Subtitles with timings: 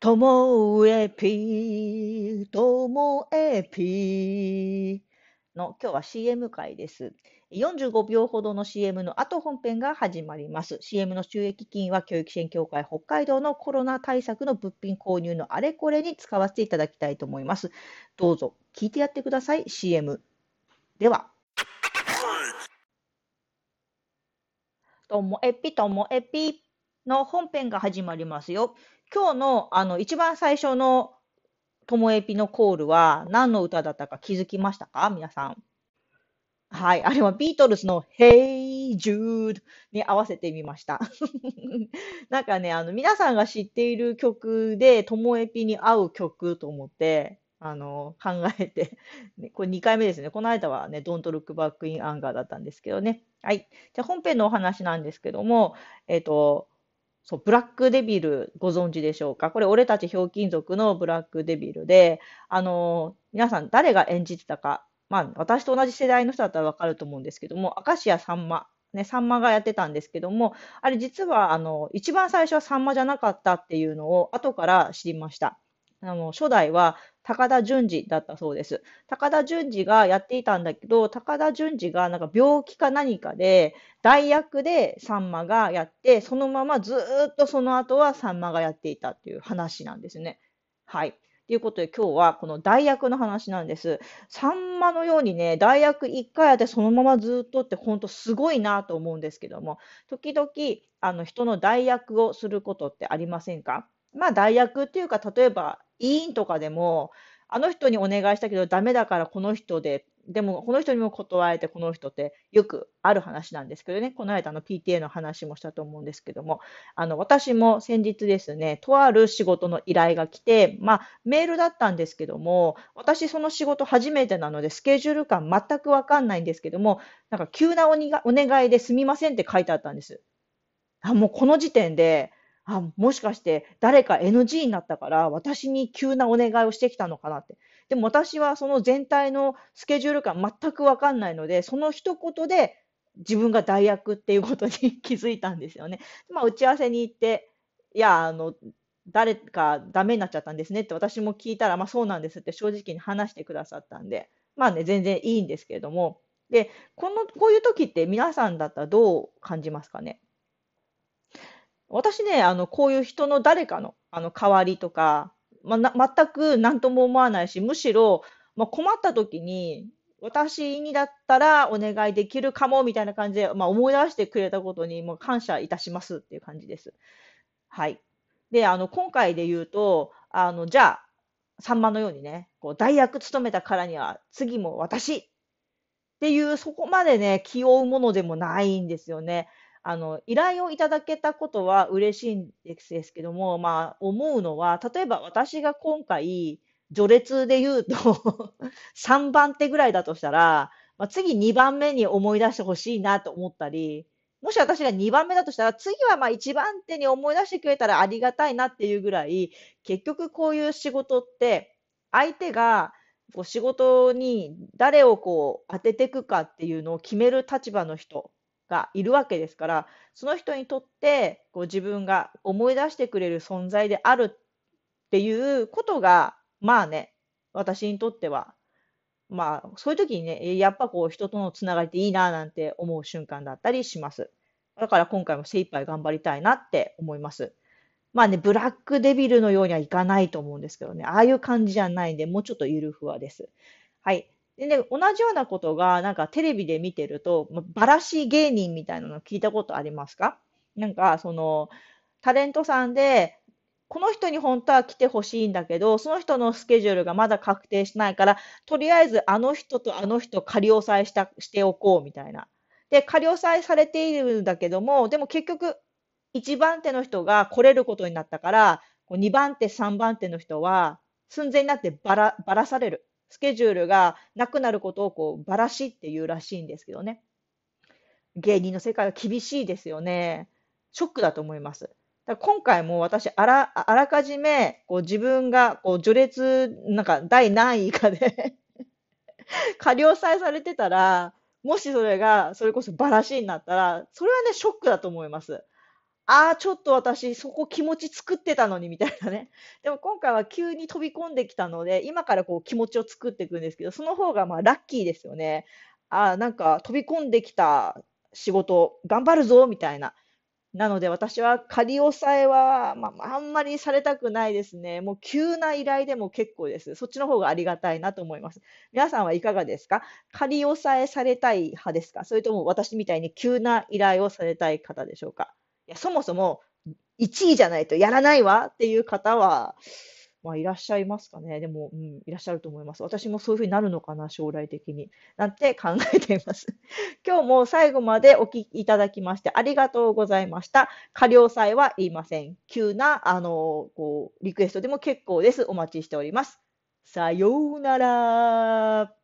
[0.00, 5.00] ともえぴー、ともえぴー
[5.54, 7.12] の今日は CM 回です。
[7.52, 10.78] 45秒ほどの CM の後本編が始まります。
[10.80, 17.70] CM の収益金は教育支援協会北海道のコロナ対策の物品購入のあれこれに使わせていただきたいと思います。
[18.16, 19.68] どうぞ聞いてやってください。
[19.68, 20.22] CM。
[20.98, 21.28] では。
[25.08, 26.62] ともえぴともえぴ
[27.06, 28.74] の本編が始まりますよ。
[29.12, 31.12] 今日のあの一番最初の
[31.86, 35.10] ともえぴのコールは何の歌だったか気づきましたか？
[35.10, 35.62] 皆さん。
[36.72, 37.02] はい。
[37.02, 41.00] あれはビートルズの Hey Jude に合わせてみました。
[42.30, 48.96] なんかね、あの皆さんが知っている曲でともえぴに合う曲と思って、あの考えて、
[49.36, 50.30] ね、これ2回目ですね。
[50.30, 53.24] この間はね、Don't Look Back in Anger だったんですけどね。
[53.42, 53.68] はい。
[53.92, 55.74] じゃあ本編のお話なんですけども、
[56.06, 56.68] えっ、と、
[57.24, 59.50] そう、ブラックデビルご存知でしょうか？
[59.50, 75.58] これ、俺たちひょうきん族のブラックデビルで、あの皆さん誰が演じてたか、まあ、私と同じ世代の人だったらわかると思うんですけども、明石家さんま、ね、さんまがやってたんですけども、あれ実は、あの、一番最初はさんまじゃなかったっていうのを後から知りました。
[76.02, 78.82] あの、初代は高田純次だったそうです。
[79.06, 86.96] 高田純次がやっていたんだけど、高田純次がなんか病気か何かで、代役でさんまがやって、そのままず
[87.30, 90.40] っとその後はさんまがやっていたっていう話なんですね。
[90.86, 91.14] はい。
[91.46, 93.98] ということで今日はこの代役の話なんです。
[94.28, 100.48] さんまのようにね、代役1回やってそのままずっとって本当すごいなと思うんですけども、時々
[101.00, 103.86] あの人の代役をすることってありませんか？
[104.14, 107.12] まあ代役っていうか、例えば委員とかでも、
[107.48, 116.60] あの人にお願いしたけどダメだからこの人で、でもこの人にも断られてこの人ってよくある話なんですけどね、この間の PTA の話もしたと思うんですけども、
[116.94, 130.22] あの私も先日ですね、とある仕事の依頼が来て、まあメールだったんですけども、私その仕事初めてなのでスケジュール感全くわかんないんですけども、なんか急なおにがお願いですみませんって書いてあったんです。
[131.02, 132.32] あ、もうこの時点で、
[132.76, 137.56] あ、もしかして誰か NG になったから私に急なお願いをしてきたのかなって。
[137.88, 142.76] でも私はその全体のスケジュール感全くわかんないので、その一言で
[143.16, 144.72] 自分が代役っていうことに
[145.02, 146.00] 気づいたんですよね。
[146.28, 147.50] まあ打ち合わせに行って、
[147.94, 148.54] いや、あの、
[149.08, 156.20] 誰かダメになっちゃったんですねって私も聞いたら、まあそうなんですって正直に話してくださったんで、まあね、全然いいんですけれども、
[156.50, 160.20] で、この、こういう時って皆さんだったらどう感じますかね？
[161.90, 165.32] 私ね、あの、こういう人の誰かの、あの、代わりとか、
[165.64, 168.22] まあ、な、全く何とも思わないし、むしろ、
[168.56, 169.86] まあ、困った時に、
[170.22, 176.94] 私にだったらお願いできるかも、みたいな感じで、まあ、思い出してくれたことに、もう感謝いたしますっていう感じです。
[177.68, 178.00] はい。
[178.52, 181.06] で、あの、今回で言うと、あの、じゃあ、
[181.60, 185.28] さんまのようにね、こう、代役務めたからには、次も私っ
[186.20, 189.48] ていう、そこまでね、気負うものでもないんですよね。
[189.82, 196.60] あの、依頼をいただけたことは嬉しいんですけども、まあ、思うのは、例えば私が今回、
[196.94, 197.94] 序列で言うと
[198.96, 204.06] 3番手ぐらいだとしたら、まあ、次2番目に思い出してほしいなと思ったり、
[204.42, 209.52] もし私が2番目だとしたら、次はまあ1番手に思い出してくれたらありがたいなっていうぐらい、
[209.84, 211.76] 結局こういう仕事って、
[212.10, 212.92] 相手が
[213.34, 218.30] こう仕事に誰をこう当てていくかっていうのを決める立場の人
[218.70, 224.38] がいるわけですから、その人にとってこう自分が思い出してくれる存在であるっ
[225.10, 227.12] ていうことが、まあね、
[227.52, 228.54] 私にとっては、
[229.28, 234.30] まあそういう時にね、やっぱこう人とのつながりっていいななんて思う瞬間だったりします。
[234.76, 237.52] だから今回も精一杯頑張りたいなって思います。
[238.12, 243.48] まあね、ブラックデビルのようにはいかないと思うんですけどね、ああいう感じじゃないんで、もうちょっとゆるふわです。
[244.02, 244.30] はい。
[244.60, 250.38] でね、同じようなことが、なんかテレビで見てると、まバラシ芸人みたいなの聞いたことありますか？
[250.76, 251.70] なんか、その、
[252.20, 253.38] タレントさんで、
[253.88, 258.36] この人に本当は来てほしいんだけど、その人のスケジュールがまだ確定しないから、
[258.66, 262.46] とりあえずあの人とあの人仮押さえした、しておこうみたいな。
[262.90, 265.76] で、仮押さえされているんだけども、でも結局、
[266.34, 273.06] 1番手の人が来れることになったから、2番手、3番手の人は寸前になってばら、ばらされる。
[273.30, 277.22] スケジュールがなくなることをこうばらしっていうらしいんですけどね。
[278.36, 280.48] 芸人の世界は厳しいですよね。
[280.92, 281.84] ショックだと思います。
[281.84, 281.92] だか
[282.26, 288.56] ら今回も私あら、あらかじめこう自分がこう序列、なんか第何位かで
[289.78, 295.64] 仮押さえされてたら、もしそれがそれこそばらしになったら、それはね、ショックだと思います。
[296.26, 299.50] ああ、ちょっと私、そこ気持ち作ってたのにみたいなね。
[299.82, 305.66] でも今回は急に飛び込んできたので、今からこう気持ちを作っていくんですけど、その方がまあラッキーですよね。
[306.08, 308.00] ああ、なんか飛び込んできた
[308.32, 310.14] 仕事、頑張るぞみたいな。
[310.74, 315.00] なので私は仮押さえは、まあ、あんまりされたくないですね。
[315.00, 316.94] もう急な依頼でも結構です。
[316.96, 318.60] そっちの方がありがたいなと思います。
[318.92, 320.02] 皆さんはいかがですか？
[320.32, 322.24] 仮押さえされたい派ですか？
[322.24, 325.54] それとも私みたいに急な依頼をされたい方でしょうか？
[325.90, 326.60] や、そもそも
[327.18, 329.74] 1位じゃないとやらないわっていう方は、
[330.42, 331.60] まあ、いらっしゃいますかね。
[331.60, 333.02] でも、うん、いらっしゃると思います。
[333.02, 335.10] 私もそういうふうになるのかな、将来的に。
[335.36, 336.66] なんて 考えています。
[337.26, 340.88] 今日も最後までお聞きいただきましてありがとうございました。
[341.12, 342.56] 過料祭は言いません。
[342.66, 345.66] 急な、あの、こう、リクエストでも結構です。
[345.68, 346.58] お待ちしております。
[347.04, 349.19] さようなら。